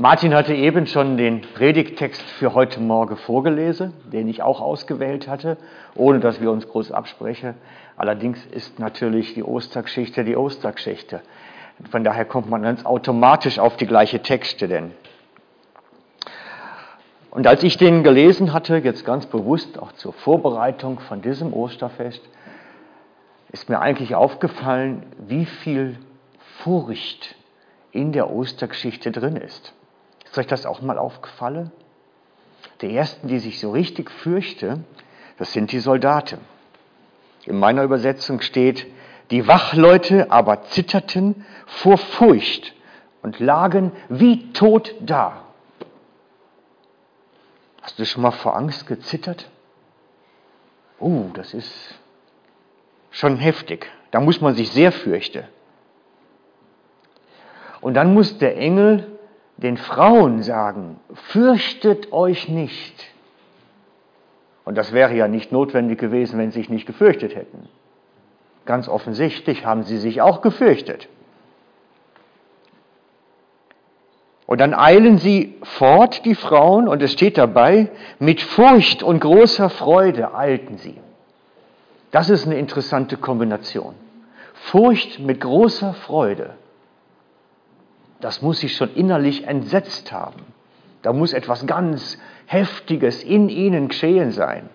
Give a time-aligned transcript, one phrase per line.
[0.00, 5.56] Martin hatte eben schon den Predigttext für heute Morgen vorgelesen, den ich auch ausgewählt hatte,
[5.96, 7.54] ohne dass wir uns groß absprechen.
[7.96, 11.20] Allerdings ist natürlich die Ostergeschichte die Ostergeschichte.
[11.90, 14.92] Von daher kommt man ganz automatisch auf die gleiche Texte denn.
[17.32, 22.22] Und als ich den gelesen hatte, jetzt ganz bewusst auch zur Vorbereitung von diesem Osterfest,
[23.50, 25.98] ist mir eigentlich aufgefallen, wie viel
[26.62, 27.34] Furcht
[27.90, 29.74] in der Ostergeschichte drin ist.
[30.30, 31.72] Ist euch das auch mal aufgefallen?
[32.82, 34.84] Die ersten, die sich so richtig fürchten,
[35.38, 36.38] das sind die Soldaten.
[37.46, 38.86] In meiner Übersetzung steht,
[39.30, 42.74] die Wachleute aber zitterten vor Furcht
[43.22, 45.44] und lagen wie tot da.
[47.80, 49.48] Hast du schon mal vor Angst gezittert?
[51.00, 51.94] Oh, das ist
[53.10, 53.90] schon heftig.
[54.10, 55.44] Da muss man sich sehr fürchten.
[57.80, 59.17] Und dann muss der Engel
[59.58, 63.04] den Frauen sagen, fürchtet euch nicht.
[64.64, 67.68] Und das wäre ja nicht notwendig gewesen, wenn sie sich nicht gefürchtet hätten.
[68.64, 71.08] Ganz offensichtlich haben sie sich auch gefürchtet.
[74.46, 79.70] Und dann eilen sie fort, die Frauen, und es steht dabei, mit Furcht und großer
[79.70, 80.98] Freude eilten sie.
[82.12, 83.94] Das ist eine interessante Kombination.
[84.54, 86.54] Furcht mit großer Freude
[88.20, 90.44] das muss sie schon innerlich entsetzt haben.
[91.02, 94.68] Da muss etwas ganz Heftiges in ihnen geschehen sein.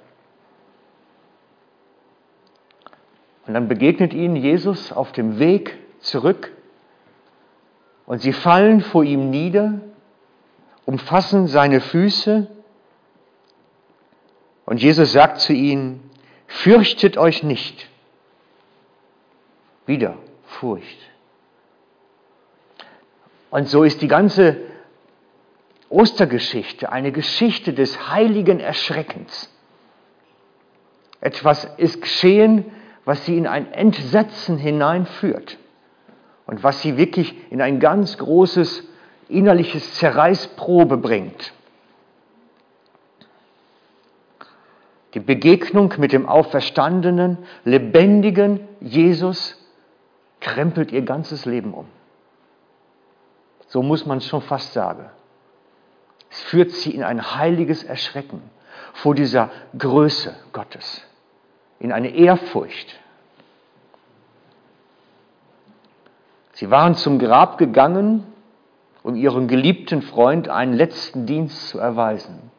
[3.45, 6.52] Und dann begegnet ihnen Jesus auf dem Weg zurück
[8.05, 9.81] und sie fallen vor ihm nieder,
[10.86, 12.47] umfassen seine Füße
[14.66, 16.09] und Jesus sagt zu ihnen,
[16.47, 17.89] fürchtet euch nicht.
[19.86, 21.12] Wieder Furcht.
[23.53, 24.57] Und so ist die ganze
[25.87, 29.47] Ostergeschichte eine Geschichte des heiligen Erschreckens.
[31.21, 32.65] Etwas ist geschehen,
[33.05, 35.59] was sie in ein Entsetzen hineinführt
[36.47, 38.87] und was sie wirklich in ein ganz großes
[39.30, 41.53] innerliches Zerreißprobe bringt.
[45.13, 49.63] Die Begegnung mit dem auferstandenen, lebendigen Jesus
[50.39, 51.86] krempelt ihr ganzes Leben um.
[53.73, 55.10] So muss man es schon fast sagen.
[56.30, 58.39] Es führt sie in ein heiliges Erschrecken
[58.94, 61.04] vor dieser Größe Gottes,
[61.80, 63.00] in eine Ehrfurcht.
[66.52, 68.23] Sie waren zum Grab gegangen,
[69.02, 72.52] um ihrem geliebten Freund einen letzten Dienst zu erweisen,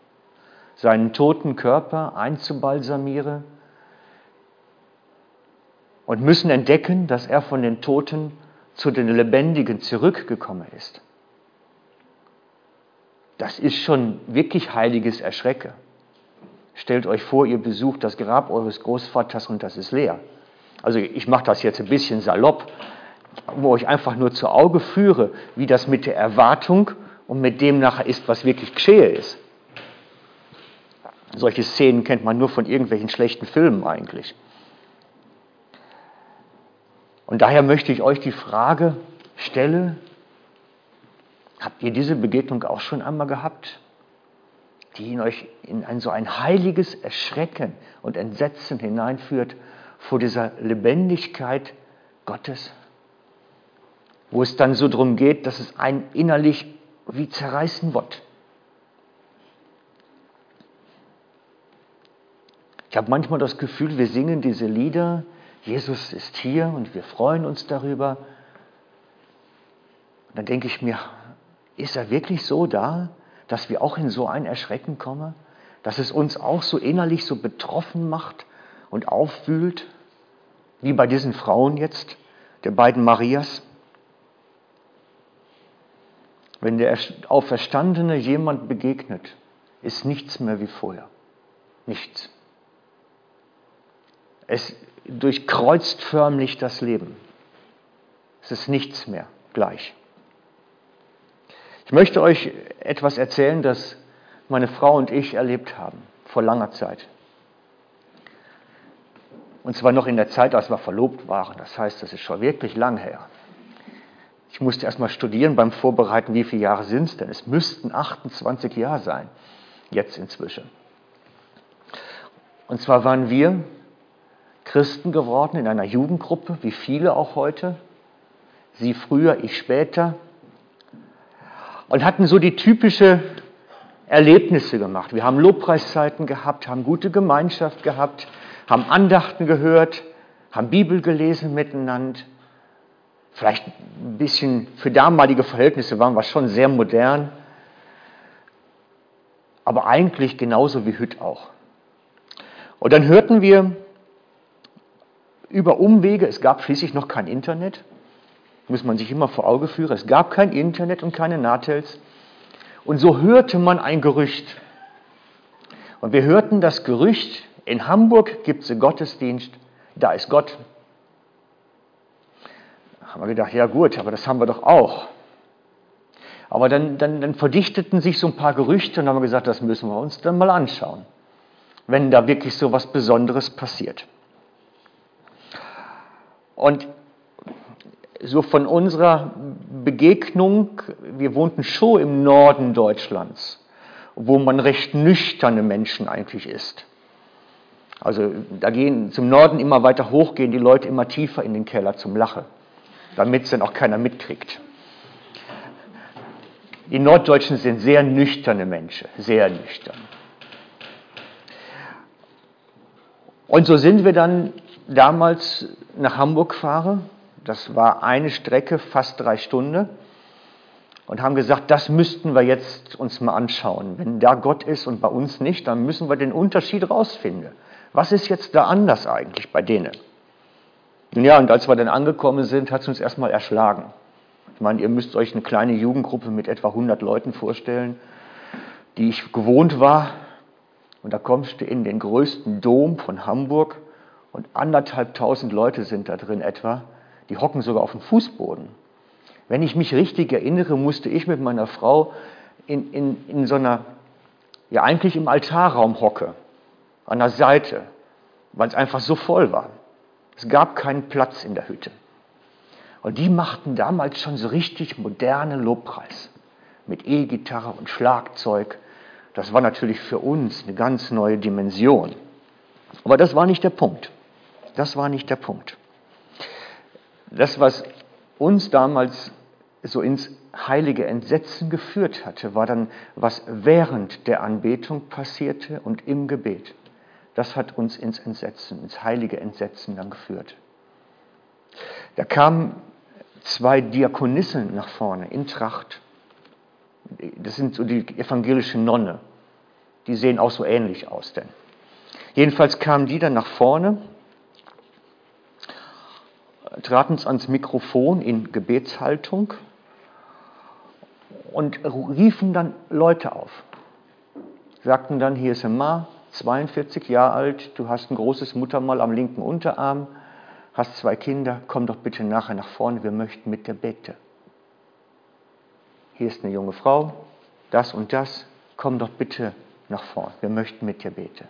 [0.74, 3.44] seinen toten Körper einzubalsamieren
[6.06, 8.32] und müssen entdecken, dass er von den Toten
[8.74, 11.00] zu den Lebendigen zurückgekommen ist.
[13.38, 15.74] Das ist schon wirklich heiliges Erschrecke.
[16.74, 20.18] Stellt euch vor, ihr besucht das Grab eures Großvaters und das ist leer.
[20.82, 22.70] Also ich mache das jetzt ein bisschen salopp,
[23.56, 26.90] wo ich einfach nur zu Auge führe, wie das mit der Erwartung
[27.26, 29.38] und mit dem nachher ist, was wirklich geschehe ist.
[31.36, 34.34] Solche Szenen kennt man nur von irgendwelchen schlechten Filmen eigentlich.
[37.26, 38.96] Und daher möchte ich euch die Frage
[39.36, 39.98] stellen,
[41.58, 43.80] habt ihr diese Begegnung auch schon einmal gehabt,
[44.96, 49.56] die in euch in ein so ein heiliges Erschrecken und Entsetzen hineinführt
[49.98, 51.72] vor dieser Lebendigkeit
[52.26, 52.72] Gottes,
[54.30, 56.66] wo es dann so darum geht, dass es einen innerlich
[57.06, 58.22] wie zerreißen wird.
[62.90, 65.24] Ich habe manchmal das Gefühl, wir singen diese Lieder,
[65.64, 68.18] Jesus ist hier und wir freuen uns darüber.
[70.28, 70.98] Und dann denke ich mir,
[71.76, 73.10] ist er wirklich so da,
[73.48, 75.34] dass wir auch in so ein Erschrecken kommen?
[75.82, 78.44] Dass es uns auch so innerlich so betroffen macht
[78.90, 79.86] und aufwühlt,
[80.82, 82.16] wie bei diesen Frauen jetzt,
[82.64, 83.62] der beiden Marias?
[86.60, 86.96] Wenn der
[87.28, 89.34] Auferstandene jemand begegnet,
[89.82, 91.08] ist nichts mehr wie vorher.
[91.86, 92.30] Nichts.
[94.46, 97.16] Es durchkreuzt förmlich das Leben.
[98.42, 99.94] Es ist nichts mehr gleich.
[101.86, 103.96] Ich möchte euch etwas erzählen, das
[104.48, 107.06] meine Frau und ich erlebt haben, vor langer Zeit.
[109.62, 111.56] Und zwar noch in der Zeit, als wir verlobt waren.
[111.56, 113.20] Das heißt, das ist schon wirklich lang her.
[114.50, 117.28] Ich musste erst mal studieren beim Vorbereiten, wie viele Jahre sind es denn?
[117.28, 119.28] Es müssten 28 Jahre sein,
[119.90, 120.70] jetzt inzwischen.
[122.68, 123.64] Und zwar waren wir
[124.64, 127.76] Christen geworden in einer Jugendgruppe, wie viele auch heute.
[128.74, 130.14] Sie früher, ich später.
[131.88, 133.20] und hatten so die typische
[134.06, 135.14] Erlebnisse gemacht.
[135.14, 138.26] Wir haben Lobpreiszeiten gehabt, haben gute Gemeinschaft gehabt,
[138.66, 140.02] haben Andachten gehört,
[140.50, 142.20] haben Bibel gelesen miteinander.
[143.32, 147.32] Vielleicht ein bisschen für damalige Verhältnisse waren wir schon sehr modern,
[149.64, 151.48] aber eigentlich genauso wie heute auch.
[152.78, 153.74] Und dann hörten wir
[155.48, 157.84] über Umwege, es gab schließlich noch kein Internet,
[158.68, 161.98] muss man sich immer vor Auge führen, es gab kein Internet und keine Natels.
[162.84, 164.46] Und so hörte man ein Gerücht.
[166.00, 169.50] Und wir hörten das Gerücht, in Hamburg gibt es Gottesdienst,
[169.94, 170.56] da ist Gott.
[173.00, 175.08] Da haben wir gedacht, ja gut, aber das haben wir doch auch.
[176.50, 179.88] Aber dann, dann, dann verdichteten sich so ein paar Gerüchte und haben gesagt, das müssen
[179.88, 181.06] wir uns dann mal anschauen,
[181.86, 184.06] wenn da wirklich so was Besonderes passiert.
[186.56, 186.86] Und
[188.22, 189.32] so von unserer
[189.84, 190.82] Begegnung,
[191.18, 193.64] wir wohnten schon im Norden Deutschlands,
[194.14, 196.86] wo man recht nüchterne Menschen eigentlich ist.
[198.00, 201.64] Also da gehen zum Norden immer weiter hoch, gehen die Leute immer tiefer in den
[201.64, 202.44] Keller zum Lachen,
[203.16, 204.60] damit es dann auch keiner mitkriegt.
[206.90, 209.96] Die Norddeutschen sind sehr nüchterne Menschen, sehr nüchtern.
[213.48, 214.52] Und so sind wir dann
[214.86, 215.66] damals
[215.96, 217.08] nach Hamburg gefahren
[217.44, 219.88] das war eine Strecke, fast drei Stunden.
[221.06, 223.98] Und haben gesagt, das müssten wir jetzt uns mal anschauen.
[223.98, 227.52] Wenn da Gott ist und bei uns nicht, dann müssen wir den Unterschied rausfinden.
[227.92, 229.92] Was ist jetzt da anders eigentlich bei denen?
[231.14, 233.92] Ja, und als wir dann angekommen sind, hat es uns erstmal erschlagen.
[234.54, 238.00] Ich meine, ihr müsst euch eine kleine Jugendgruppe mit etwa 100 Leuten vorstellen,
[238.96, 240.10] die ich gewohnt war.
[241.02, 243.76] Und da kommst du in den größten Dom von Hamburg
[244.34, 246.82] und anderthalbtausend Leute sind da drin etwa.
[247.28, 248.68] Die hocken sogar auf dem Fußboden.
[249.48, 252.12] Wenn ich mich richtig erinnere, musste ich mit meiner Frau
[252.66, 253.84] in, in, in so einer,
[254.70, 256.34] ja eigentlich im Altarraum hocke,
[257.06, 257.82] an der Seite,
[258.52, 259.70] weil es einfach so voll war.
[260.36, 261.92] Es gab keinen Platz in der Hütte.
[263.02, 266.28] Und die machten damals schon so richtig moderne Lobpreis
[266.88, 268.78] mit E-Gitarre und Schlagzeug.
[269.34, 272.16] Das war natürlich für uns eine ganz neue Dimension.
[273.04, 274.10] Aber das war nicht der Punkt.
[274.74, 275.76] Das war nicht der Punkt
[277.34, 277.84] das, was
[278.38, 279.32] uns damals
[279.82, 286.28] so ins heilige Entsetzen geführt hatte, war dann, was während der Anbetung passierte und im
[286.28, 286.74] Gebet.
[287.34, 290.56] Das hat uns ins Entsetzen, ins heilige Entsetzen dann geführt.
[292.16, 292.76] Da kamen
[293.40, 296.00] zwei Diakonissen nach vorne in Tracht.
[297.36, 299.18] Das sind so die evangelischen Nonne.
[300.06, 301.48] Die sehen auch so ähnlich aus denn.
[302.34, 303.98] Jedenfalls kamen die dann nach vorne
[306.82, 309.54] traten ans Mikrofon in Gebetshaltung
[311.52, 313.50] und riefen dann Leute auf.
[314.82, 319.12] Sagten dann, hier ist ein Ma, 42 Jahre alt, du hast ein großes Muttermal am
[319.12, 320.08] linken Unterarm,
[320.74, 324.14] hast zwei Kinder, komm doch bitte nachher nach vorne, wir möchten mit dir beten.
[326.14, 327.14] Hier ist eine junge Frau,
[327.70, 329.52] das und das, komm doch bitte
[329.88, 331.46] nach vorne, wir möchten mit dir beten.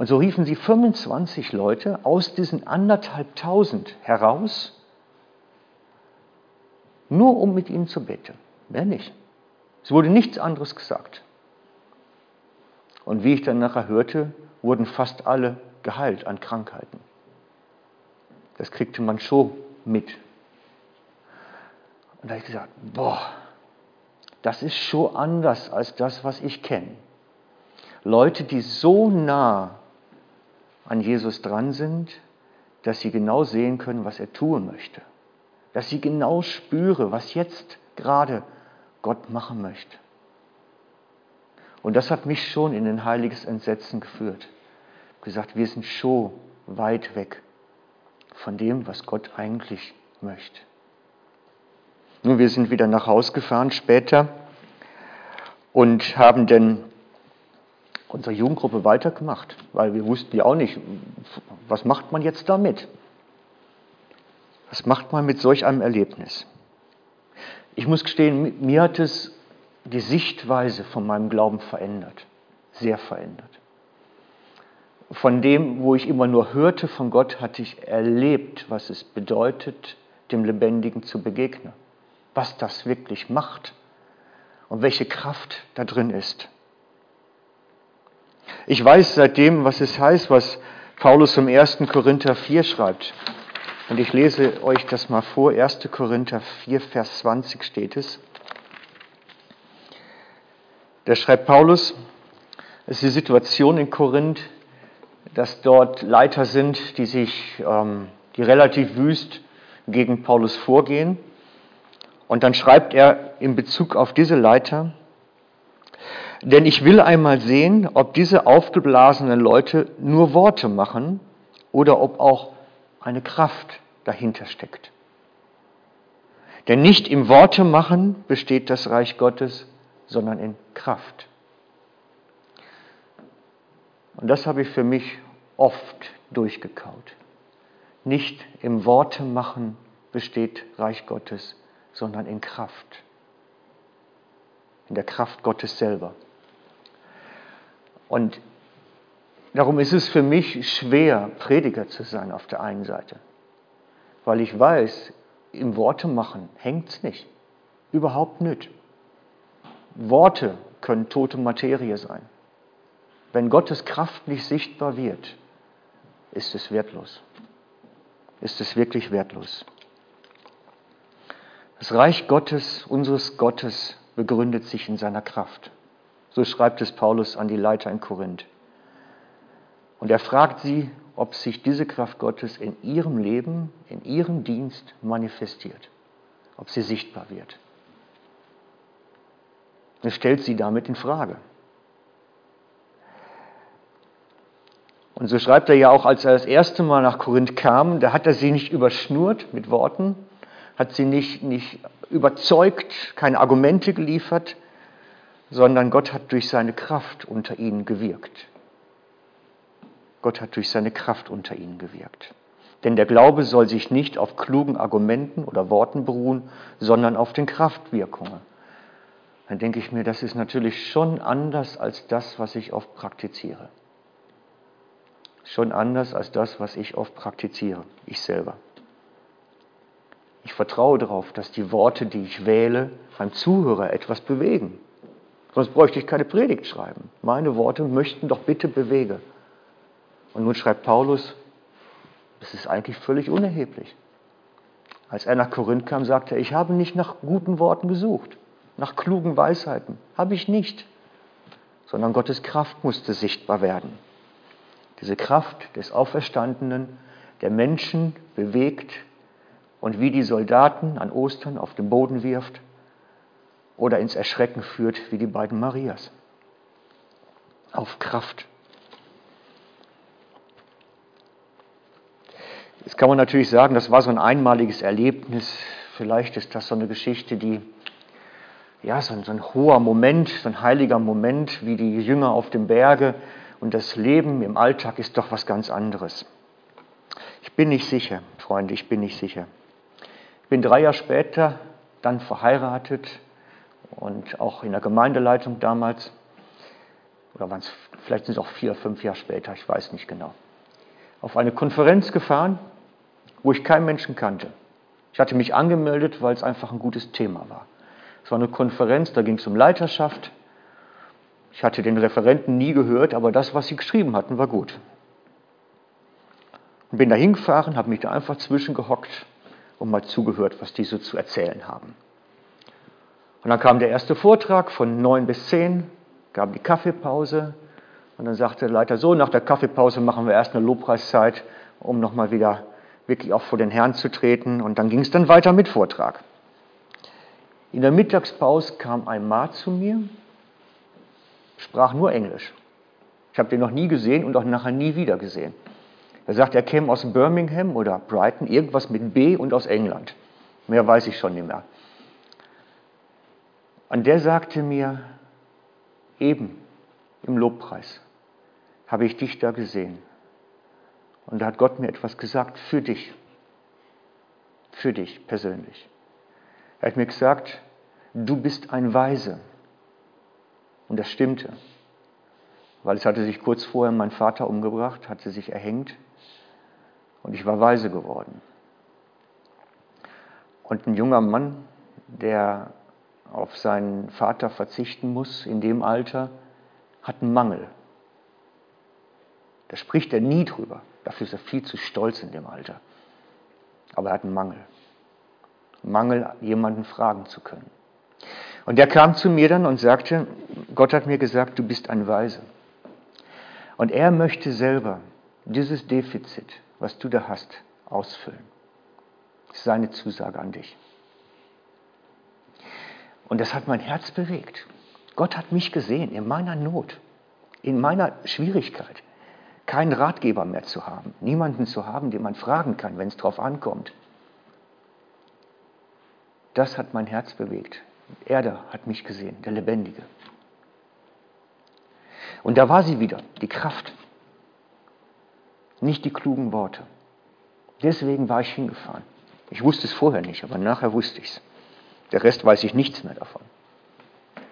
[0.00, 4.72] Und so riefen sie 25 Leute aus diesen anderthalbtausend heraus,
[7.10, 8.32] nur um mit ihnen zu beten.
[8.70, 9.12] Mehr nicht.
[9.84, 11.22] Es wurde nichts anderes gesagt.
[13.04, 16.98] Und wie ich dann nachher hörte, wurden fast alle geheilt an Krankheiten.
[18.56, 19.52] Das kriegte man schon
[19.84, 20.16] mit.
[22.22, 23.20] Und da habe ich gesagt, boah,
[24.40, 26.96] das ist schon anders als das, was ich kenne.
[28.02, 29.76] Leute, die so nah
[30.90, 32.10] an Jesus dran sind,
[32.82, 35.00] dass sie genau sehen können, was er tun möchte.
[35.72, 38.42] Dass sie genau spüre, was jetzt gerade
[39.00, 39.96] Gott machen möchte.
[41.80, 44.48] Und das hat mich schon in ein heiliges Entsetzen geführt.
[45.18, 46.32] Ich gesagt, wir sind schon
[46.66, 47.40] weit weg
[48.34, 50.60] von dem, was Gott eigentlich möchte.
[52.24, 54.28] Nun, wir sind wieder nach Haus gefahren später
[55.72, 56.89] und haben dann
[58.12, 60.78] unsere Jugendgruppe weitergemacht, weil wir wussten ja auch nicht,
[61.68, 62.88] was macht man jetzt damit?
[64.70, 66.46] Was macht man mit solch einem Erlebnis?
[67.74, 69.32] Ich muss gestehen, mir hat es
[69.84, 72.26] die Sichtweise von meinem Glauben verändert,
[72.72, 73.48] sehr verändert.
[75.10, 79.96] Von dem, wo ich immer nur hörte von Gott, hatte ich erlebt, was es bedeutet,
[80.30, 81.72] dem Lebendigen zu begegnen,
[82.34, 83.74] was das wirklich macht
[84.68, 86.48] und welche Kraft da drin ist.
[88.66, 90.58] Ich weiß seitdem, was es heißt, was
[90.98, 91.78] Paulus im 1.
[91.90, 93.14] Korinther 4 schreibt.
[93.88, 95.50] Und ich lese euch das mal vor.
[95.50, 95.88] 1.
[95.90, 98.20] Korinther 4, Vers 20 steht es.
[101.06, 101.94] Da schreibt Paulus,
[102.86, 104.40] es ist die Situation in Korinth,
[105.34, 109.40] dass dort Leiter sind, die sich, ähm, die relativ wüst
[109.88, 111.18] gegen Paulus vorgehen.
[112.28, 114.92] Und dann schreibt er in Bezug auf diese Leiter,
[116.42, 121.20] denn ich will einmal sehen, ob diese aufgeblasenen Leute nur Worte machen
[121.72, 122.52] oder ob auch
[123.00, 124.90] eine Kraft dahinter steckt.
[126.68, 129.66] Denn nicht im Worte machen besteht das Reich Gottes,
[130.06, 131.28] sondern in Kraft.
[134.16, 135.18] Und das habe ich für mich
[135.56, 137.16] oft durchgekaut.
[138.04, 139.76] Nicht im Worte machen
[140.12, 141.56] besteht Reich Gottes,
[141.92, 143.02] sondern in Kraft.
[144.88, 146.14] In der Kraft Gottes selber.
[148.10, 148.40] Und
[149.54, 153.20] darum ist es für mich schwer, Prediger zu sein auf der einen Seite.
[154.24, 155.12] Weil ich weiß,
[155.52, 157.28] im Worte machen hängt es nicht.
[157.92, 158.68] Überhaupt nicht.
[159.94, 162.22] Worte können tote Materie sein.
[163.32, 165.36] Wenn Gottes Kraft nicht sichtbar wird,
[166.32, 167.22] ist es wertlos.
[168.40, 169.64] Ist es wirklich wertlos.
[171.78, 175.70] Das Reich Gottes, unseres Gottes, begründet sich in seiner Kraft.
[176.30, 178.46] So schreibt es Paulus an die Leiter in Korinth.
[179.98, 184.94] Und er fragt sie, ob sich diese Kraft Gottes in ihrem Leben, in ihrem Dienst
[185.02, 185.90] manifestiert,
[186.56, 187.58] ob sie sichtbar wird.
[190.02, 191.36] Er stellt sie damit in Frage.
[195.14, 198.14] Und so schreibt er ja auch, als er das erste Mal nach Korinth kam, da
[198.14, 200.16] hat er sie nicht überschnurrt mit Worten,
[200.78, 204.56] hat sie nicht, nicht überzeugt, keine Argumente geliefert,
[205.50, 208.46] sondern Gott hat durch seine Kraft unter ihnen gewirkt.
[210.22, 212.34] Gott hat durch seine Kraft unter ihnen gewirkt.
[212.84, 217.46] Denn der Glaube soll sich nicht auf klugen Argumenten oder Worten beruhen, sondern auf den
[217.46, 218.40] Kraftwirkungen.
[219.48, 223.68] Dann denke ich mir, das ist natürlich schon anders als das, was ich oft praktiziere.
[225.44, 228.56] Schon anders als das, was ich oft praktiziere, ich selber.
[230.44, 234.78] Ich vertraue darauf, dass die Worte, die ich wähle, beim Zuhörer etwas bewegen.
[235.54, 237.10] Sonst bräuchte ich keine Predigt schreiben.
[237.22, 239.20] Meine Worte möchten doch bitte bewege.
[240.32, 241.34] Und nun schreibt Paulus,
[242.38, 243.94] das ist eigentlich völlig unerheblich.
[245.08, 248.36] Als er nach Korinth kam, sagte er, ich habe nicht nach guten Worten gesucht,
[248.76, 249.98] nach klugen Weisheiten.
[250.16, 250.86] Habe ich nicht.
[251.86, 253.98] Sondern Gottes Kraft musste sichtbar werden.
[255.00, 256.96] Diese Kraft des Auferstandenen,
[257.40, 258.92] der Menschen bewegt
[259.80, 262.60] und wie die Soldaten an Ostern auf den Boden wirft
[263.80, 266.12] oder ins Erschrecken führt wie die beiden Marias.
[267.72, 268.46] Auf Kraft.
[272.84, 275.58] Jetzt kann man natürlich sagen, das war so ein einmaliges Erlebnis.
[275.96, 277.60] Vielleicht ist das so eine Geschichte, die,
[278.82, 282.50] ja, so ein, so ein hoher Moment, so ein heiliger Moment, wie die Jünger auf
[282.50, 283.14] dem Berge.
[283.60, 286.26] Und das Leben im Alltag ist doch was ganz anderes.
[287.42, 289.46] Ich bin nicht sicher, Freunde, ich bin nicht sicher.
[290.42, 291.60] Ich bin drei Jahre später
[292.02, 293.20] dann verheiratet,
[293.96, 296.12] und auch in der Gemeindeleitung damals,
[297.34, 297.72] oder waren es,
[298.04, 300.34] vielleicht sind es auch vier, fünf Jahre später, ich weiß nicht genau,
[301.20, 302.58] auf eine Konferenz gefahren,
[303.42, 304.48] wo ich keinen Menschen kannte.
[305.12, 307.66] Ich hatte mich angemeldet, weil es einfach ein gutes Thema war.
[308.24, 310.30] Es war eine Konferenz, da ging es um Leiterschaft.
[311.52, 314.78] Ich hatte den Referenten nie gehört, aber das, was sie geschrieben hatten, war gut.
[316.92, 319.26] Und bin da hingefahren, habe mich da einfach zwischengehockt
[319.78, 321.94] und mal zugehört, was die so zu erzählen haben.
[323.42, 325.84] Und dann kam der erste Vortrag von neun bis zehn,
[326.32, 327.54] gab die Kaffeepause
[328.18, 331.42] und dann sagte der Leiter so, nach der Kaffeepause machen wir erst eine Lobpreiszeit,
[331.80, 332.64] um nochmal wieder
[333.06, 336.20] wirklich auch vor den Herrn zu treten und dann ging es dann weiter mit Vortrag.
[337.72, 340.02] In der Mittagspause kam ein Mann zu mir,
[341.56, 342.52] sprach nur Englisch.
[343.32, 345.54] Ich habe den noch nie gesehen und auch nachher nie wieder gesehen.
[346.26, 350.14] Er sagt, er käme aus Birmingham oder Brighton, irgendwas mit B und aus England.
[350.68, 351.62] Mehr weiß ich schon nicht mehr.
[353.90, 355.00] Und der sagte mir,
[356.20, 356.64] eben
[357.24, 358.00] im Lobpreis
[358.86, 359.98] habe ich dich da gesehen.
[361.26, 363.12] Und da hat Gott mir etwas gesagt für dich.
[364.72, 365.88] Für dich persönlich.
[366.80, 367.60] Er hat mir gesagt,
[368.14, 369.40] du bist ein Weise.
[370.88, 371.52] Und das stimmte.
[372.84, 375.96] Weil es hatte sich kurz vorher mein Vater umgebracht, hatte sich erhängt
[377.22, 378.40] und ich war weise geworden.
[380.62, 381.64] Und ein junger Mann,
[382.06, 382.72] der
[383.32, 386.30] auf seinen Vater verzichten muss in dem Alter,
[387.02, 387.68] hat einen Mangel.
[389.68, 390.82] Da spricht er nie drüber.
[391.04, 392.80] Dafür ist er viel zu stolz in dem Alter.
[393.94, 394.58] Aber er hat einen Mangel.
[395.82, 397.70] Mangel, jemanden fragen zu können.
[398.66, 400.26] Und der kam zu mir dann und sagte,
[400.74, 402.40] Gott hat mir gesagt, du bist ein Weise.
[403.76, 405.00] Und er möchte selber
[405.46, 408.44] dieses Defizit, was du da hast, ausfüllen.
[409.48, 410.76] Das ist seine Zusage an dich.
[413.30, 414.66] Und das hat mein Herz bewegt.
[415.14, 416.98] Gott hat mich gesehen in meiner Not,
[417.62, 419.02] in meiner Schwierigkeit,
[419.66, 423.38] keinen Ratgeber mehr zu haben, niemanden zu haben, den man fragen kann, wenn es drauf
[423.38, 423.92] ankommt.
[426.54, 427.80] Das hat mein Herz bewegt.
[428.24, 430.02] Erde hat mich gesehen, der Lebendige.
[432.42, 433.92] Und da war sie wieder, die Kraft,
[435.80, 436.82] nicht die klugen Worte.
[437.80, 439.04] Deswegen war ich hingefahren.
[439.50, 441.40] Ich wusste es vorher nicht, aber nachher wusste ich es.
[442.12, 443.42] Der Rest weiß ich nichts mehr davon.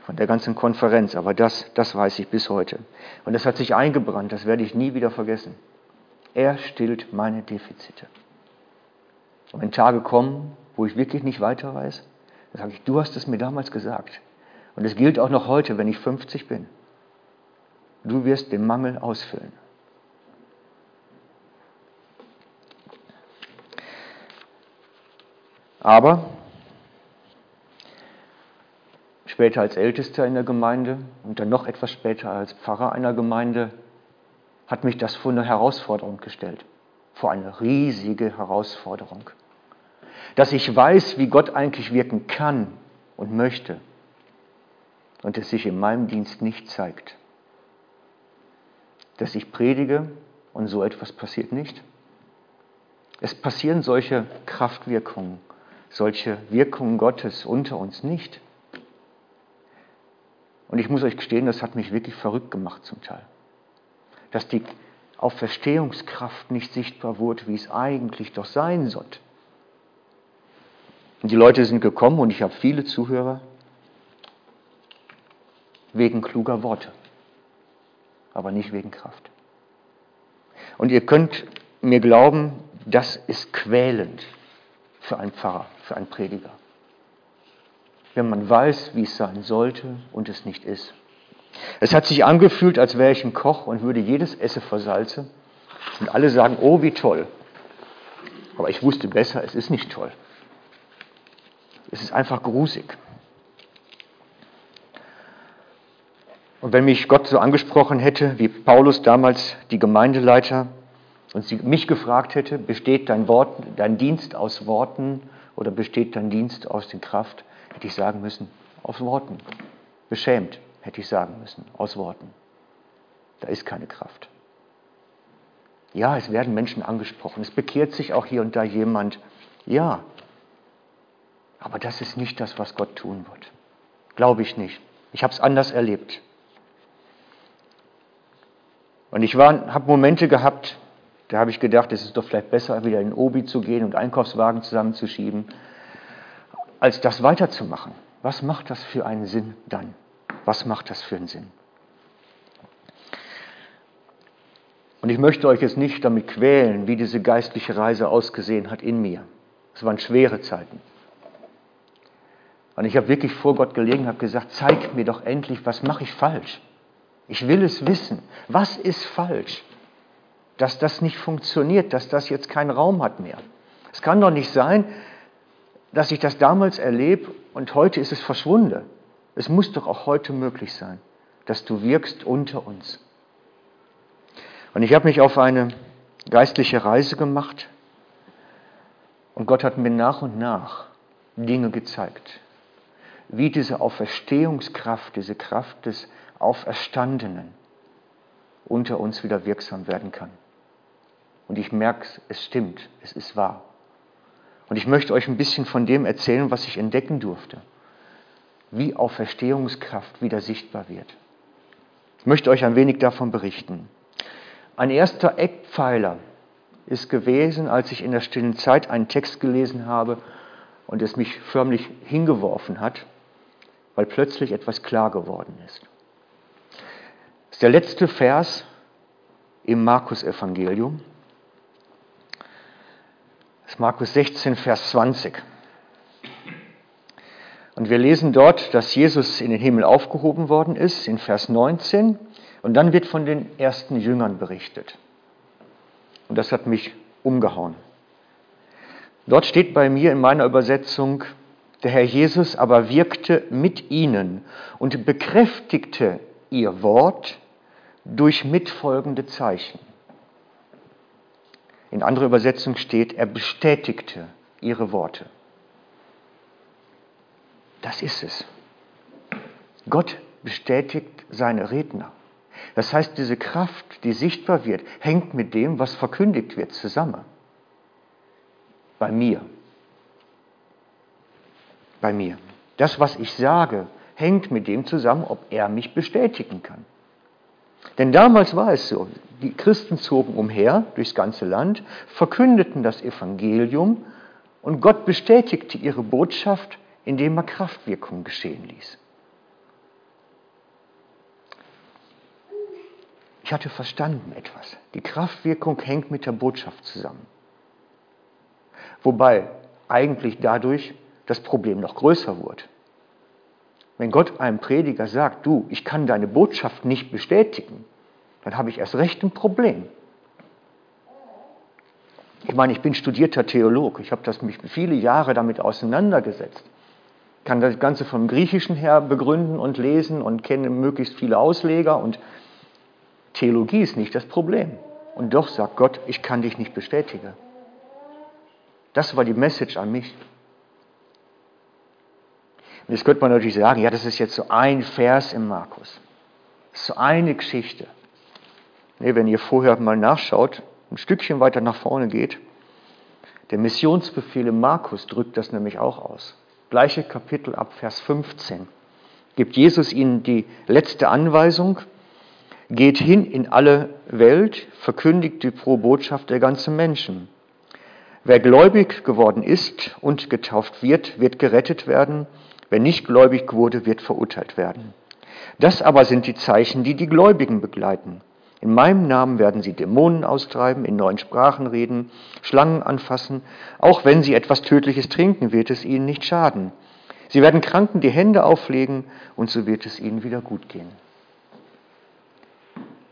[0.02, 2.78] Von der ganzen Konferenz, aber das, das weiß ich bis heute.
[3.24, 5.54] Und das hat sich eingebrannt, das werde ich nie wieder vergessen.
[6.34, 8.06] Er stillt meine Defizite.
[9.52, 12.06] Und wenn Tage kommen, wo ich wirklich nicht weiter weiß,
[12.52, 14.20] dann sage ich, du hast es mir damals gesagt.
[14.76, 16.66] Und es gilt auch noch heute, wenn ich 50 bin.
[18.04, 19.52] Du wirst den Mangel ausfüllen.
[25.80, 26.24] Aber
[29.38, 33.70] später als Ältester in der Gemeinde und dann noch etwas später als Pfarrer einer Gemeinde
[34.66, 36.64] hat mich das vor eine Herausforderung gestellt,
[37.14, 39.30] vor eine riesige Herausforderung.
[40.34, 42.66] Dass ich weiß, wie Gott eigentlich wirken kann
[43.16, 43.78] und möchte
[45.22, 47.16] und es sich in meinem Dienst nicht zeigt.
[49.18, 50.10] Dass ich predige
[50.52, 51.80] und so etwas passiert nicht.
[53.20, 55.38] Es passieren solche Kraftwirkungen
[55.90, 58.40] solche Wirkungen Gottes unter uns nicht.
[60.68, 63.22] Und ich muss euch gestehen, das hat mich wirklich verrückt gemacht zum Teil.
[64.30, 64.62] Dass die
[65.16, 69.18] Auferstehungskraft nicht sichtbar wurde, wie es eigentlich doch sein sollte.
[71.22, 73.40] Und die Leute sind gekommen und ich habe viele Zuhörer
[75.92, 76.92] wegen kluger Worte,
[78.34, 79.30] aber nicht wegen Kraft.
[80.76, 81.44] Und ihr könnt
[81.80, 82.52] mir glauben,
[82.86, 84.24] das ist quälend
[85.00, 86.50] für einen Pfarrer, für einen Prediger.
[88.18, 90.92] Wenn man weiß, wie es sein sollte und es nicht ist.
[91.78, 95.30] Es hat sich angefühlt, als wäre ich ein Koch und würde jedes Essen versalzen.
[96.00, 97.28] Und alle sagen, oh, wie toll.
[98.58, 100.10] Aber ich wusste besser, es ist nicht toll.
[101.92, 102.98] Es ist einfach grusig.
[106.60, 110.66] Und wenn mich Gott so angesprochen hätte, wie Paulus damals die Gemeindeleiter,
[111.34, 115.22] und sie mich gefragt hätte, besteht dein, Wort, dein Dienst aus Worten
[115.54, 117.44] oder besteht dein Dienst aus der Kraft,
[117.78, 118.50] hätte ich sagen müssen,
[118.82, 119.38] aus Worten.
[120.08, 122.34] Beschämt hätte ich sagen müssen, aus Worten.
[123.38, 124.28] Da ist keine Kraft.
[125.94, 129.20] Ja, es werden Menschen angesprochen, es bekehrt sich auch hier und da jemand.
[129.64, 130.00] Ja,
[131.60, 133.52] aber das ist nicht das, was Gott tun wird.
[134.16, 134.80] Glaube ich nicht.
[135.12, 136.20] Ich habe es anders erlebt.
[139.12, 140.76] Und ich habe Momente gehabt,
[141.28, 143.94] da habe ich gedacht, es ist doch vielleicht besser, wieder in Obi zu gehen und
[143.94, 145.46] Einkaufswagen zusammenzuschieben,
[146.80, 147.92] als das weiterzumachen.
[148.22, 149.94] Was macht das für einen Sinn dann?
[150.44, 151.48] Was macht das für einen Sinn?
[155.00, 159.00] Und ich möchte euch jetzt nicht damit quälen, wie diese geistliche Reise ausgesehen hat in
[159.00, 159.22] mir.
[159.74, 160.80] Es waren schwere Zeiten.
[162.74, 166.04] Und ich habe wirklich vor Gott gelegen, habe gesagt, zeig mir doch endlich, was mache
[166.04, 166.60] ich falsch.
[167.28, 168.22] Ich will es wissen.
[168.48, 169.62] Was ist falsch?
[170.58, 173.38] dass das nicht funktioniert, dass das jetzt keinen Raum hat mehr.
[173.92, 174.84] Es kann doch nicht sein,
[175.92, 178.84] dass ich das damals erlebe und heute ist es verschwunden.
[179.34, 181.00] Es muss doch auch heute möglich sein,
[181.46, 183.04] dass du wirkst unter uns.
[184.74, 185.68] Und ich habe mich auf eine
[186.28, 187.68] geistliche Reise gemacht
[189.34, 190.86] und Gott hat mir nach und nach
[191.36, 192.40] Dinge gezeigt,
[193.28, 197.54] wie diese Auferstehungskraft, diese Kraft des Auferstandenen
[198.66, 200.30] unter uns wieder wirksam werden kann.
[201.46, 203.62] Und ich merke, es stimmt, es ist wahr.
[204.68, 207.62] Und ich möchte euch ein bisschen von dem erzählen, was ich entdecken durfte.
[208.70, 211.16] Wie Auferstehungskraft wieder sichtbar wird.
[212.18, 213.88] Ich möchte euch ein wenig davon berichten.
[214.76, 216.18] Ein erster Eckpfeiler
[216.86, 220.18] ist gewesen, als ich in der stillen Zeit einen Text gelesen habe
[220.86, 223.04] und es mich förmlich hingeworfen hat,
[223.94, 225.80] weil plötzlich etwas klar geworden ist.
[226.70, 228.64] Das ist der letzte Vers
[229.64, 231.00] im Markus-Evangelium.
[233.68, 235.42] Das ist Markus 16, Vers 20.
[237.74, 242.18] Und wir lesen dort, dass Jesus in den Himmel aufgehoben worden ist, in Vers 19.
[242.62, 244.96] Und dann wird von den ersten Jüngern berichtet.
[246.30, 247.74] Und das hat mich umgehauen.
[249.26, 251.24] Dort steht bei mir in meiner Übersetzung,
[251.82, 254.46] Der Herr Jesus aber wirkte mit ihnen
[254.78, 257.38] und bekräftigte ihr Wort
[258.06, 259.78] durch mitfolgende Zeichen.
[261.90, 264.28] In anderer Übersetzung steht, er bestätigte
[264.60, 265.26] ihre Worte.
[267.82, 268.44] Das ist es.
[269.88, 272.12] Gott bestätigt seine Redner.
[272.74, 277.24] Das heißt, diese Kraft, die sichtbar wird, hängt mit dem, was verkündigt wird, zusammen.
[278.98, 279.40] Bei mir.
[282.00, 282.38] Bei mir.
[282.76, 286.84] Das, was ich sage, hängt mit dem zusammen, ob er mich bestätigen kann.
[287.98, 289.08] Denn damals war es so,
[289.42, 294.04] die Christen zogen umher durchs ganze Land, verkündeten das Evangelium
[294.62, 298.98] und Gott bestätigte ihre Botschaft, indem er Kraftwirkung geschehen ließ.
[303.42, 304.76] Ich hatte verstanden etwas.
[304.92, 307.26] Die Kraftwirkung hängt mit der Botschaft zusammen.
[309.02, 309.48] Wobei
[309.88, 312.64] eigentlich dadurch das Problem noch größer wurde.
[313.98, 317.84] Wenn Gott einem Prediger sagt, du, ich kann deine Botschaft nicht bestätigen,
[318.44, 319.84] dann habe ich erst recht ein Problem.
[322.44, 323.98] Ich meine, ich bin studierter Theolog.
[324.00, 326.64] Ich habe mich viele Jahre damit auseinandergesetzt.
[327.44, 332.18] Kann das Ganze vom Griechischen her begründen und lesen und kenne möglichst viele Ausleger und
[333.34, 334.72] Theologie ist nicht das Problem.
[335.14, 337.32] Und doch sagt Gott, ich kann dich nicht bestätigen.
[338.92, 340.12] Das war die Message an mich.
[342.88, 346.00] Und jetzt könnte man natürlich sagen, ja, das ist jetzt so ein Vers im Markus.
[346.72, 347.86] So eine Geschichte.
[348.98, 352.38] Nee, wenn ihr vorher mal nachschaut, ein Stückchen weiter nach vorne geht,
[353.50, 356.36] der Missionsbefehl im Markus drückt das nämlich auch aus.
[356.70, 358.68] Gleiche Kapitel ab Vers 15
[359.36, 361.78] gibt Jesus ihnen die letzte Anweisung,
[362.70, 367.28] geht hin in alle Welt, verkündigt die frohe Botschaft der ganzen Menschen.
[368.24, 372.26] Wer gläubig geworden ist und getauft wird, wird gerettet werden.
[372.70, 374.94] Wer nicht gläubig wurde, wird verurteilt werden.
[375.58, 378.20] Das aber sind die Zeichen, die die Gläubigen begleiten.
[378.60, 382.10] In meinem Namen werden sie Dämonen austreiben, in neuen Sprachen reden,
[382.42, 383.42] Schlangen anfassen.
[383.78, 386.72] Auch wenn sie etwas Tödliches trinken, wird es ihnen nicht schaden.
[387.28, 389.04] Sie werden Kranken die Hände auflegen
[389.36, 390.88] und so wird es ihnen wieder gut gehen.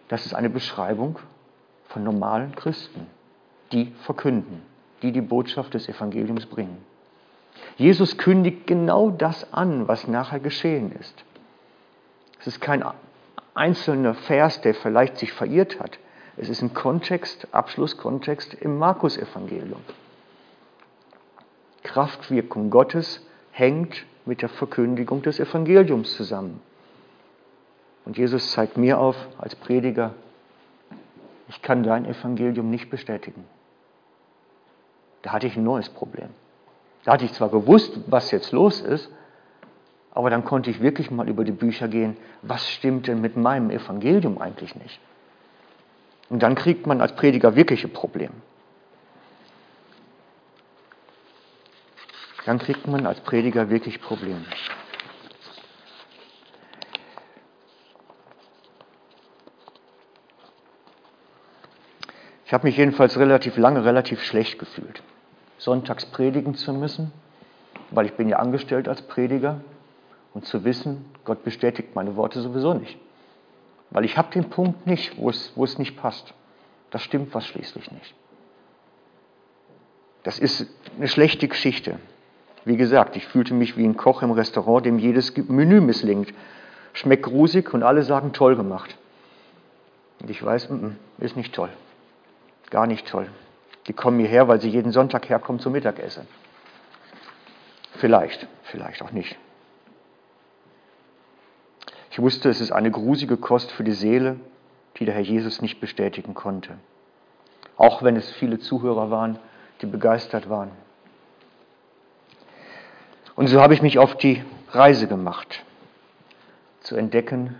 [0.08, 1.18] Das ist eine Beschreibung
[1.88, 3.06] von normalen Christen,
[3.72, 4.62] die verkünden,
[5.02, 6.78] die die Botschaft des Evangeliums bringen.
[7.76, 11.24] Jesus kündigt genau das an, was nachher geschehen ist.
[12.40, 12.84] Es ist kein
[13.54, 15.98] einzelner Vers, der vielleicht sich verirrt hat.
[16.36, 19.80] Es ist ein Kontext, Abschlusskontext im Markus-Evangelium.
[21.82, 26.60] Kraftwirkung Gottes hängt mit der Verkündigung des Evangeliums zusammen.
[28.04, 30.14] Und Jesus zeigt mir auf als Prediger,
[31.48, 33.44] ich kann dein Evangelium nicht bestätigen.
[35.22, 36.30] Da hatte ich ein neues Problem.
[37.06, 39.08] Da hatte ich zwar gewusst, was jetzt los ist,
[40.10, 43.70] aber dann konnte ich wirklich mal über die Bücher gehen, was stimmt denn mit meinem
[43.70, 44.98] Evangelium eigentlich nicht?
[46.28, 48.34] Und dann kriegt man als Prediger wirkliche Probleme.
[52.44, 54.44] Dann kriegt man als Prediger wirklich Probleme.
[62.46, 65.02] Ich habe mich jedenfalls relativ lange relativ schlecht gefühlt,
[65.58, 67.12] sonntags predigen zu müssen,
[67.90, 69.60] weil ich bin ja angestellt als Prediger
[70.34, 72.98] und zu wissen, Gott bestätigt meine Worte sowieso nicht.
[73.90, 76.34] Weil ich habe den Punkt nicht, wo es, wo es nicht passt.
[76.90, 78.14] Das stimmt was schließlich nicht.
[80.22, 80.66] Das ist
[80.96, 81.98] eine schlechte Geschichte.
[82.64, 86.34] Wie gesagt, ich fühlte mich wie ein Koch im Restaurant, dem jedes Menü misslingt.
[86.94, 88.96] Schmeckt grusig und alle sagen toll gemacht.
[90.20, 91.68] Und ich weiß, m -m, ist nicht toll.
[92.70, 93.28] Gar nicht toll.
[93.88, 96.26] Die kommen hierher, weil sie jeden Sonntag herkommen zum Mittagessen.
[97.98, 99.36] Vielleicht, vielleicht auch nicht.
[102.10, 104.40] Ich wusste, es ist eine grusige Kost für die Seele,
[104.96, 106.78] die der Herr Jesus nicht bestätigen konnte.
[107.76, 109.38] Auch wenn es viele Zuhörer waren,
[109.82, 110.70] die begeistert waren.
[113.34, 115.62] Und so habe ich mich auf die Reise gemacht,
[116.80, 117.54] zu entdecken,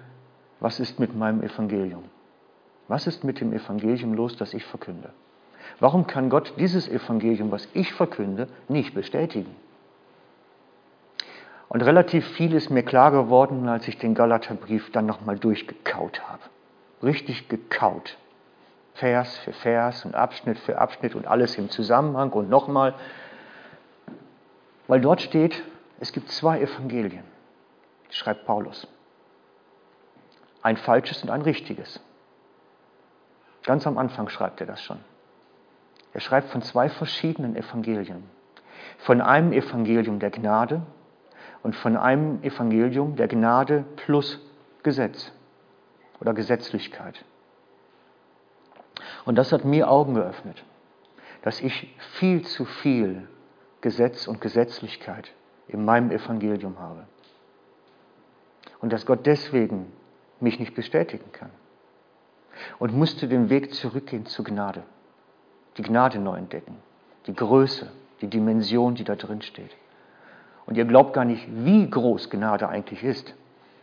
[0.59, 2.05] was ist mit meinem Evangelium?
[2.89, 5.11] Was ist mit dem Evangelium los, das ich verkünde?
[5.81, 9.55] Warum kann Gott dieses Evangelium, was ich verkünde, nicht bestätigen?
[11.69, 16.43] Und relativ viel ist mir klar geworden, als ich den Galaterbrief dann nochmal durchgekaut habe.
[17.03, 18.17] Richtig gekaut.
[18.95, 22.95] Vers für Vers und Abschnitt für Abschnitt und alles im Zusammenhang und nochmal.
[24.87, 25.63] Weil dort steht,
[26.01, 27.25] es gibt zwei Evangelien,
[28.11, 28.87] schreibt Paulus.
[30.63, 32.01] Ein falsches und ein richtiges.
[33.65, 34.99] Ganz am Anfang schreibt er das schon.
[36.17, 38.25] Er schreibt von zwei verschiedenen Evangelien.
[38.97, 40.81] Von einem Evangelium der Gnade
[41.63, 44.41] und von einem Evangelium der Gnade plus
[44.83, 45.31] Gesetz
[46.19, 47.23] oder Gesetzlichkeit.
[49.27, 50.65] Und das hat mir Augen geöffnet,
[51.43, 53.29] dass ich viel zu viel
[53.83, 55.31] Gesetz und Gesetzlichkeit
[55.69, 57.07] in meinem Evangelium habe.
[58.81, 59.93] Und dass Gott deswegen
[60.41, 61.51] mich nicht bestätigen kann.
[62.79, 64.83] Und musste den Weg zurückgehen zur Gnade.
[65.77, 66.77] Die Gnade neu entdecken.
[67.27, 69.71] Die Größe, die Dimension, die da drin steht.
[70.67, 73.35] Und ihr glaubt gar nicht, wie groß Gnade eigentlich ist.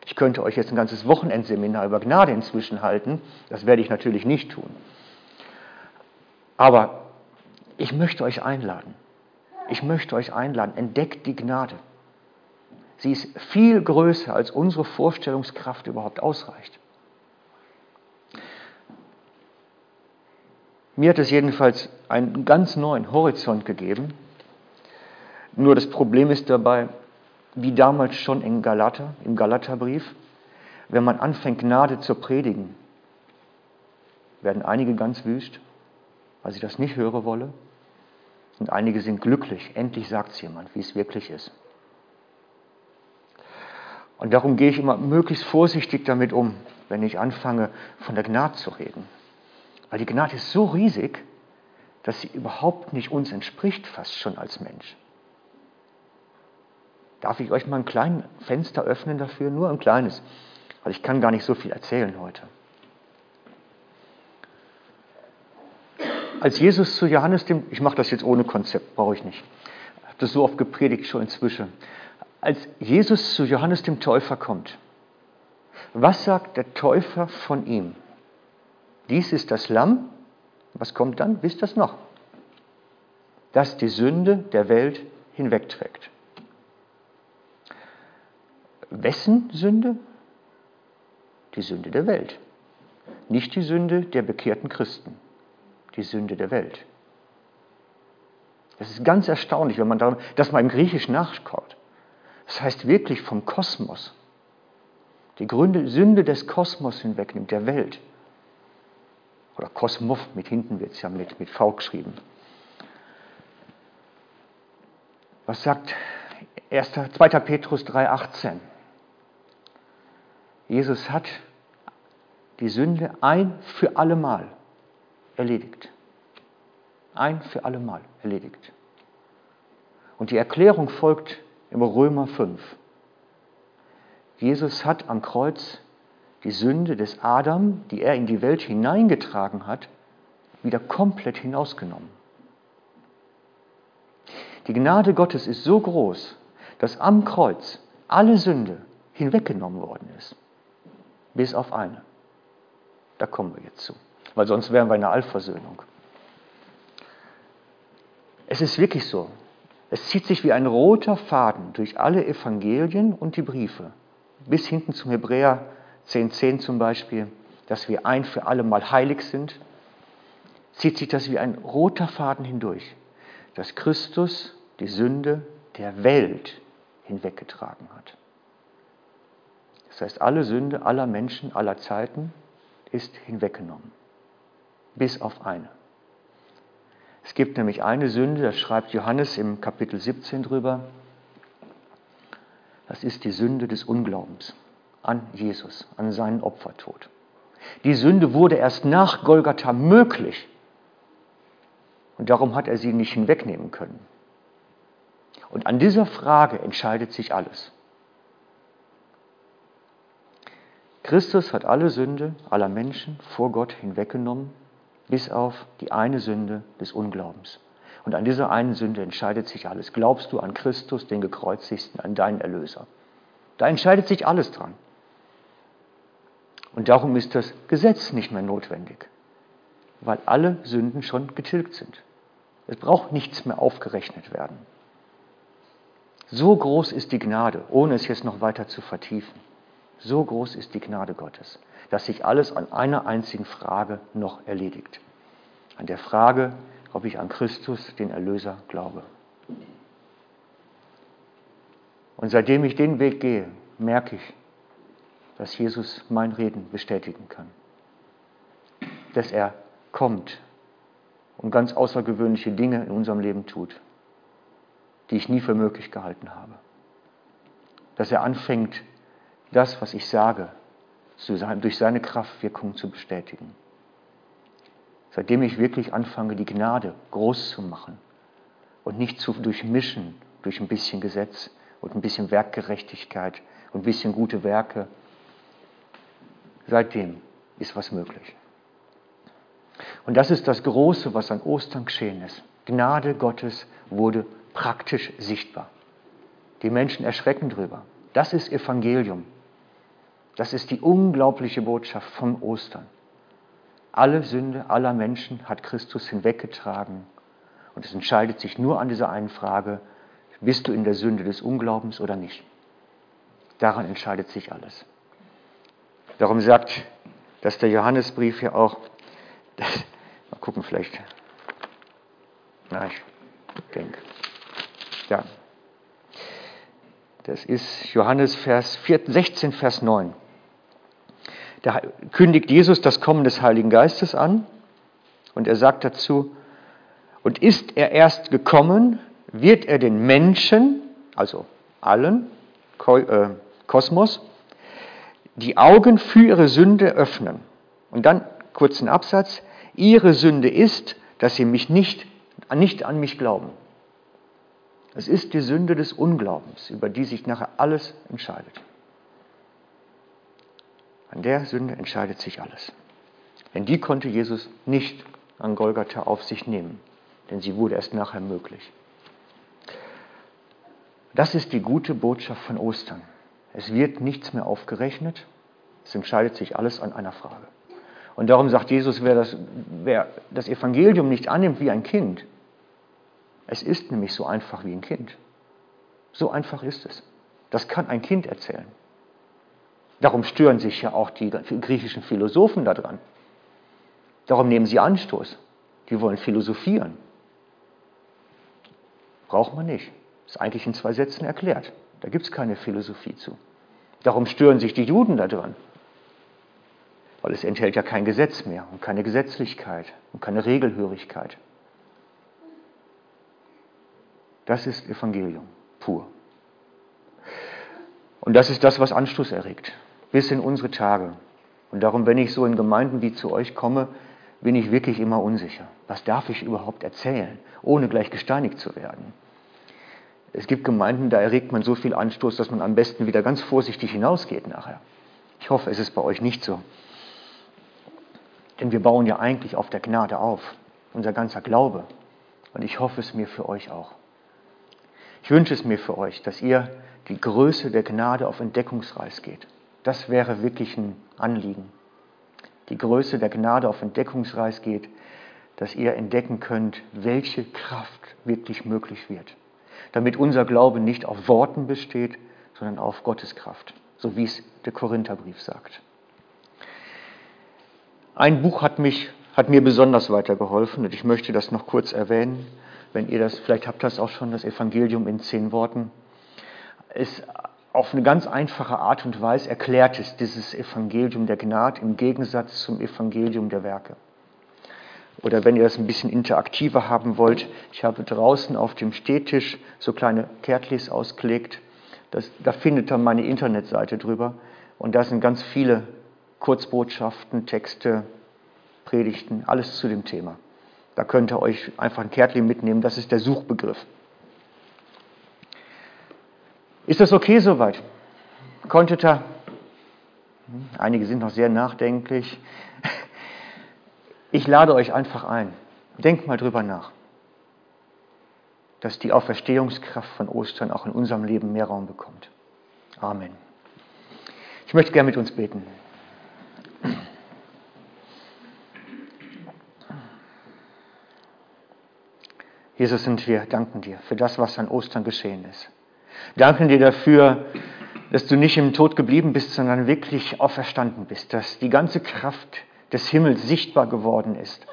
[0.06, 3.22] Ich könnte euch jetzt ein ganzes Wochenendseminar über Gnade inzwischen halten.
[3.50, 4.70] Das werde ich natürlich nicht tun.
[6.58, 7.04] Aber
[7.78, 8.96] ich möchte euch einladen.
[9.70, 10.76] Ich möchte euch einladen.
[10.76, 11.76] Entdeckt die Gnade.
[12.98, 16.80] Sie ist viel größer, als unsere Vorstellungskraft überhaupt ausreicht.
[20.96, 24.14] Mir hat es jedenfalls einen ganz neuen Horizont gegeben.
[25.56, 26.90] Nur das Problem ist dabei,
[27.56, 30.04] wie damals schon in Galater, im Galaterbrief,
[30.90, 32.76] wenn man anfängt, Gnade zu predigen,
[34.42, 35.60] werden einige ganz wüst,
[36.44, 37.54] weil sie das nicht hören wolle.
[38.60, 41.52] Und einige sind glücklich, endlich sagt es jemand, wie es wirklich ist.
[44.20, 46.56] Und darum gehe ich immer möglichst vorsichtig damit um,
[46.88, 49.08] wenn ich anfange, von der Gnade zu reden.
[49.94, 51.24] Weil die Gnade ist so riesig,
[52.02, 54.98] dass sie überhaupt nicht uns entspricht, fast schon als Mensch.
[57.22, 59.52] Darf ich euch mal ein kleines Fenster öffnen dafür?
[59.52, 60.24] Nur ein kleines,
[60.84, 62.42] weil ich kann gar nicht so viel erzählen heute.
[66.40, 69.44] Als Jesus zu Johannes dem, ich mache das jetzt ohne Konzept, brauche ich nicht,
[69.98, 71.72] ich habe das so oft gepredigt schon inzwischen,
[72.42, 74.76] als Jesus zu Johannes dem Täufer kommt,
[75.94, 77.94] was sagt der Täufer von ihm?
[79.10, 80.10] Dies ist das Lamm.
[80.74, 81.42] Was kommt dann?
[81.44, 81.96] Wisst ihr das noch?
[83.52, 85.02] Das die Sünde der Welt
[85.34, 86.10] hinwegträgt.
[88.89, 89.98] Wessen Sünde?
[91.56, 92.39] Die Sünde der Welt.
[93.30, 95.18] Nicht die Sünde der bekehrten Christen,
[95.96, 96.86] die Sünde der Welt.
[98.80, 101.76] Das ist ganz erstaunlich, wenn man das mal im Griechisch nachschaut.
[102.48, 104.13] Das heißt wirklich vom Kosmos.
[105.39, 105.48] Die
[105.88, 108.00] Sünde des Kosmos hinwegnimmt, der Welt.
[109.58, 112.13] Oder Kosmos, mit hinten wird es ja mit, mit V geschrieben.
[115.46, 115.94] Was sagt
[116.72, 117.10] 1, 2.
[117.39, 118.60] Petrus 3,18?
[120.68, 121.28] Jesus hat
[122.60, 124.48] die Sünde ein für allemal
[125.36, 125.89] erledigt.
[127.13, 128.72] Ein für allemal erledigt.
[130.18, 131.39] Und die Erklärung folgt
[131.70, 132.62] im Römer 5.
[134.38, 135.80] Jesus hat am Kreuz
[136.44, 139.88] die Sünde des Adam, die er in die Welt hineingetragen hat,
[140.62, 142.10] wieder komplett hinausgenommen.
[144.68, 146.38] Die Gnade Gottes ist so groß,
[146.80, 148.78] dass am Kreuz alle Sünde
[149.14, 150.36] hinweggenommen worden ist.
[151.34, 152.02] Bis auf eine.
[153.18, 153.94] Da kommen wir jetzt zu.
[154.36, 155.82] Weil sonst wären wir in einer Allversöhnung.
[158.48, 159.30] Es ist wirklich so.
[159.90, 163.92] Es zieht sich wie ein roter Faden durch alle Evangelien und die Briefe,
[164.48, 165.68] bis hinten zum Hebräer
[166.08, 167.28] 10.10 10 zum Beispiel,
[167.68, 169.60] dass wir ein für alle Mal heilig sind,
[170.74, 172.96] zieht sich das wie ein roter Faden hindurch,
[173.56, 175.46] dass Christus die Sünde
[175.78, 176.62] der Welt
[177.04, 178.18] hinweggetragen hat.
[179.89, 182.34] Das heißt, alle Sünde aller Menschen aller Zeiten
[182.92, 183.92] ist hinweggenommen,
[184.96, 185.70] bis auf eine.
[187.24, 190.82] Es gibt nämlich eine Sünde, das schreibt Johannes im Kapitel 17 drüber.
[192.88, 194.54] Das ist die Sünde des Unglaubens
[195.04, 197.10] an Jesus, an seinen Opfertod.
[197.84, 200.48] Die Sünde wurde erst nach Golgatha möglich.
[202.18, 204.00] Und darum hat er sie nicht hinwegnehmen können.
[205.50, 207.72] Und an dieser Frage entscheidet sich alles.
[211.04, 214.52] Christus hat alle Sünde aller Menschen vor Gott hinweggenommen
[215.10, 217.60] bis auf die eine Sünde des Unglaubens.
[218.06, 219.94] Und an dieser einen Sünde entscheidet sich alles.
[219.94, 222.88] Glaubst du an Christus, den gekreuzigsten, an deinen Erlöser?
[223.58, 224.74] Da entscheidet sich alles dran.
[226.76, 229.08] Und darum ist das Gesetz nicht mehr notwendig,
[230.02, 232.02] weil alle Sünden schon getilgt sind.
[232.68, 234.58] Es braucht nichts mehr aufgerechnet werden.
[236.28, 239.40] So groß ist die Gnade, ohne es jetzt noch weiter zu vertiefen.
[240.00, 241.60] So groß ist die Gnade Gottes
[241.94, 245.00] dass sich alles an einer einzigen Frage noch erledigt.
[245.78, 246.54] An der Frage,
[246.92, 249.04] ob ich an Christus, den Erlöser, glaube.
[252.18, 254.34] Und seitdem ich den Weg gehe, merke ich,
[255.38, 257.50] dass Jesus mein Reden bestätigen kann.
[259.13, 259.54] Dass er
[259.91, 260.39] kommt
[261.38, 263.80] und ganz außergewöhnliche Dinge in unserem Leben tut,
[265.10, 266.54] die ich nie für möglich gehalten habe.
[267.96, 268.82] dass er anfängt,
[269.52, 270.50] das, was ich sage,
[271.62, 273.56] durch seine Kraftwirkung zu bestätigen.
[275.12, 278.00] Seitdem ich wirklich anfange, die Gnade groß zu machen
[278.84, 283.41] und nicht zu durchmischen durch ein bisschen Gesetz und ein bisschen Werkgerechtigkeit
[283.72, 284.88] und ein bisschen gute Werke,
[286.67, 287.21] seitdem
[287.60, 288.36] ist was möglich.
[290.06, 292.43] Und das ist das Große, was an Ostern geschehen ist.
[292.65, 295.69] Gnade Gottes wurde praktisch sichtbar.
[296.62, 297.84] Die Menschen erschrecken drüber.
[298.13, 299.26] Das ist Evangelium.
[300.36, 302.86] Das ist die unglaubliche Botschaft vom Ostern.
[303.91, 307.06] Alle Sünde aller Menschen hat Christus hinweggetragen.
[307.76, 309.82] Und es entscheidet sich nur an dieser einen Frage,
[310.41, 312.43] bist du in der Sünde des Unglaubens oder nicht?
[313.60, 314.86] Daran entscheidet sich alles.
[316.17, 316.84] Darum sagt,
[317.41, 318.78] dass der Johannesbrief ja auch,
[319.58, 319.67] das,
[320.32, 320.99] mal gucken vielleicht,
[322.69, 323.02] na, ich
[323.76, 323.99] denke,
[325.10, 325.23] ja,
[327.23, 330.13] das ist Johannes Vers 4, 16, Vers 9.
[331.62, 334.45] Da kündigt Jesus das Kommen des Heiligen Geistes an
[335.34, 336.36] und er sagt dazu,
[337.23, 338.99] und ist er erst gekommen,
[339.32, 340.82] wird er den Menschen,
[341.15, 341.45] also
[341.80, 342.30] allen,
[342.86, 343.30] äh,
[343.65, 344.21] Kosmos,
[345.36, 347.39] die Augen für ihre Sünde öffnen.
[347.91, 349.41] Und dann kurzen Absatz,
[349.76, 352.06] ihre Sünde ist, dass sie mich nicht,
[352.54, 353.50] nicht an mich glauben.
[354.96, 358.62] Es ist die Sünde des Unglaubens, über die sich nachher alles entscheidet.
[361.10, 362.72] An der Sünde entscheidet sich alles.
[363.54, 365.04] Denn die konnte Jesus nicht
[365.39, 366.80] an Golgatha auf sich nehmen,
[367.30, 368.72] denn sie wurde erst nachher möglich.
[371.13, 373.02] Das ist die gute Botschaft von Ostern.
[373.54, 375.26] Es wird nichts mehr aufgerechnet,
[375.86, 377.48] es entscheidet sich alles an einer Frage.
[378.16, 379.38] Und darum sagt Jesus, wer das,
[379.84, 382.26] wer das Evangelium nicht annimmt wie ein Kind,
[383.48, 385.18] es ist nämlich so einfach wie ein Kind.
[386.12, 387.04] So einfach ist es.
[387.50, 388.66] Das kann ein Kind erzählen.
[390.00, 393.00] Darum stören sich ja auch die griechischen Philosophen daran.
[394.26, 395.38] Darum nehmen sie Anstoß.
[395.89, 396.98] Die wollen philosophieren.
[399.28, 399.92] Braucht man nicht.
[400.28, 401.72] Ist eigentlich in zwei Sätzen erklärt.
[402.04, 403.38] Da gibt es keine Philosophie zu.
[404.04, 405.56] Darum stören sich die Juden daran.
[407.22, 411.38] Weil es enthält ja kein Gesetz mehr und keine Gesetzlichkeit und keine Regelhörigkeit.
[414.46, 415.48] Das ist Evangelium
[415.80, 416.06] pur.
[418.20, 419.72] Und das ist das, was Anstoß erregt,
[420.12, 421.13] bis in unsere Tage.
[421.72, 423.88] Und darum, wenn ich so in Gemeinden wie zu euch komme,
[424.42, 425.70] bin ich wirklich immer unsicher.
[425.88, 429.13] Was darf ich überhaupt erzählen, ohne gleich gesteinigt zu werden?
[430.34, 433.41] Es gibt Gemeinden, da erregt man so viel Anstoß, dass man am besten wieder ganz
[433.41, 434.82] vorsichtig hinausgeht nachher.
[435.39, 436.60] Ich hoffe, es ist bei euch nicht so.
[438.60, 440.41] Denn wir bauen ja eigentlich auf der Gnade auf,
[440.93, 441.84] unser ganzer Glaube.
[442.54, 443.91] Und ich hoffe es mir für euch auch.
[445.22, 446.69] Ich wünsche es mir für euch, dass ihr
[447.10, 449.48] die Größe der Gnade auf Entdeckungsreis geht.
[449.84, 451.72] Das wäre wirklich ein Anliegen.
[452.69, 454.89] Die Größe der Gnade auf Entdeckungsreis geht,
[455.58, 459.36] dass ihr entdecken könnt, welche Kraft wirklich möglich wird.
[459.91, 462.17] Damit unser Glaube nicht auf Worten besteht,
[462.58, 465.82] sondern auf Gottes Kraft, so wie es der Korintherbrief sagt.
[468.15, 472.46] Ein Buch hat, mich, hat mir besonders weitergeholfen und ich möchte das noch kurz erwähnen
[472.93, 475.91] wenn ihr das, vielleicht habt ihr das auch schon, das Evangelium in zehn Worten,
[476.93, 477.24] ist
[477.74, 482.62] auf eine ganz einfache Art und Weise erklärt ist dieses Evangelium der Gnade im Gegensatz
[482.63, 483.96] zum Evangelium der Werke.
[485.21, 489.58] Oder wenn ihr das ein bisschen interaktiver haben wollt, ich habe draußen auf dem Stehtisch
[489.80, 491.60] so kleine Kärtlis ausgelegt.
[492.12, 494.36] Das, da findet ihr meine Internetseite drüber.
[494.80, 495.88] Und da sind ganz viele
[496.39, 498.04] Kurzbotschaften, Texte,
[498.86, 500.38] Predigten, alles zu dem Thema.
[500.95, 503.78] Da könnt ihr euch einfach ein Kärtchen mitnehmen, das ist der Suchbegriff.
[506.86, 507.82] Ist das okay soweit?
[508.67, 509.23] Konntet ihr?
[510.47, 512.38] Hm, einige sind noch sehr nachdenklich.
[514.34, 515.54] Ich lade euch einfach ein.
[516.00, 516.91] Denkt mal drüber nach,
[518.80, 522.30] dass die Auferstehungskraft von Ostern auch in unserem Leben mehr Raum bekommt.
[522.99, 523.30] Amen.
[524.66, 525.68] Ich möchte gerne mit uns beten.
[532.76, 535.70] Jesus, und wir danken dir für das, was an Ostern geschehen ist.
[536.38, 537.45] Danken dir dafür,
[538.12, 542.64] dass du nicht im Tod geblieben bist, sondern wirklich auferstanden bist, dass die ganze Kraft
[542.94, 544.66] des Himmels sichtbar geworden ist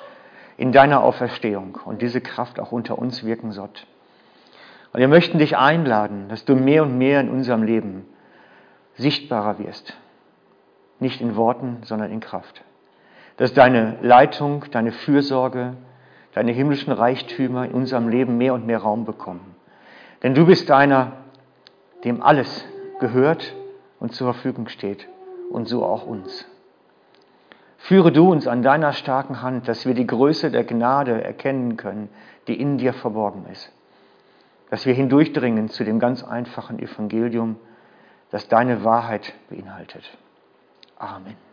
[0.56, 3.70] in deiner Auferstehung und diese Kraft auch unter uns wirken soll.
[4.92, 8.06] Und wir möchten dich einladen, dass du mehr und mehr in unserem Leben
[8.94, 9.96] sichtbarer wirst.
[10.98, 12.62] Nicht in Worten, sondern in Kraft.
[13.38, 15.74] Dass deine Leitung, deine Fürsorge,
[16.34, 19.54] deine himmlischen Reichtümer in unserem Leben mehr und mehr Raum bekommen.
[20.22, 21.12] Denn du bist einer,
[22.04, 22.66] dem alles
[22.98, 23.54] gehört
[23.98, 25.08] und zur Verfügung steht
[25.50, 26.49] und so auch uns.
[27.80, 32.10] Führe du uns an deiner starken Hand, dass wir die Größe der Gnade erkennen können,
[32.46, 33.72] die in dir verborgen ist.
[34.68, 37.56] Dass wir hindurchdringen zu dem ganz einfachen Evangelium,
[38.30, 40.04] das deine Wahrheit beinhaltet.
[40.98, 41.49] Amen.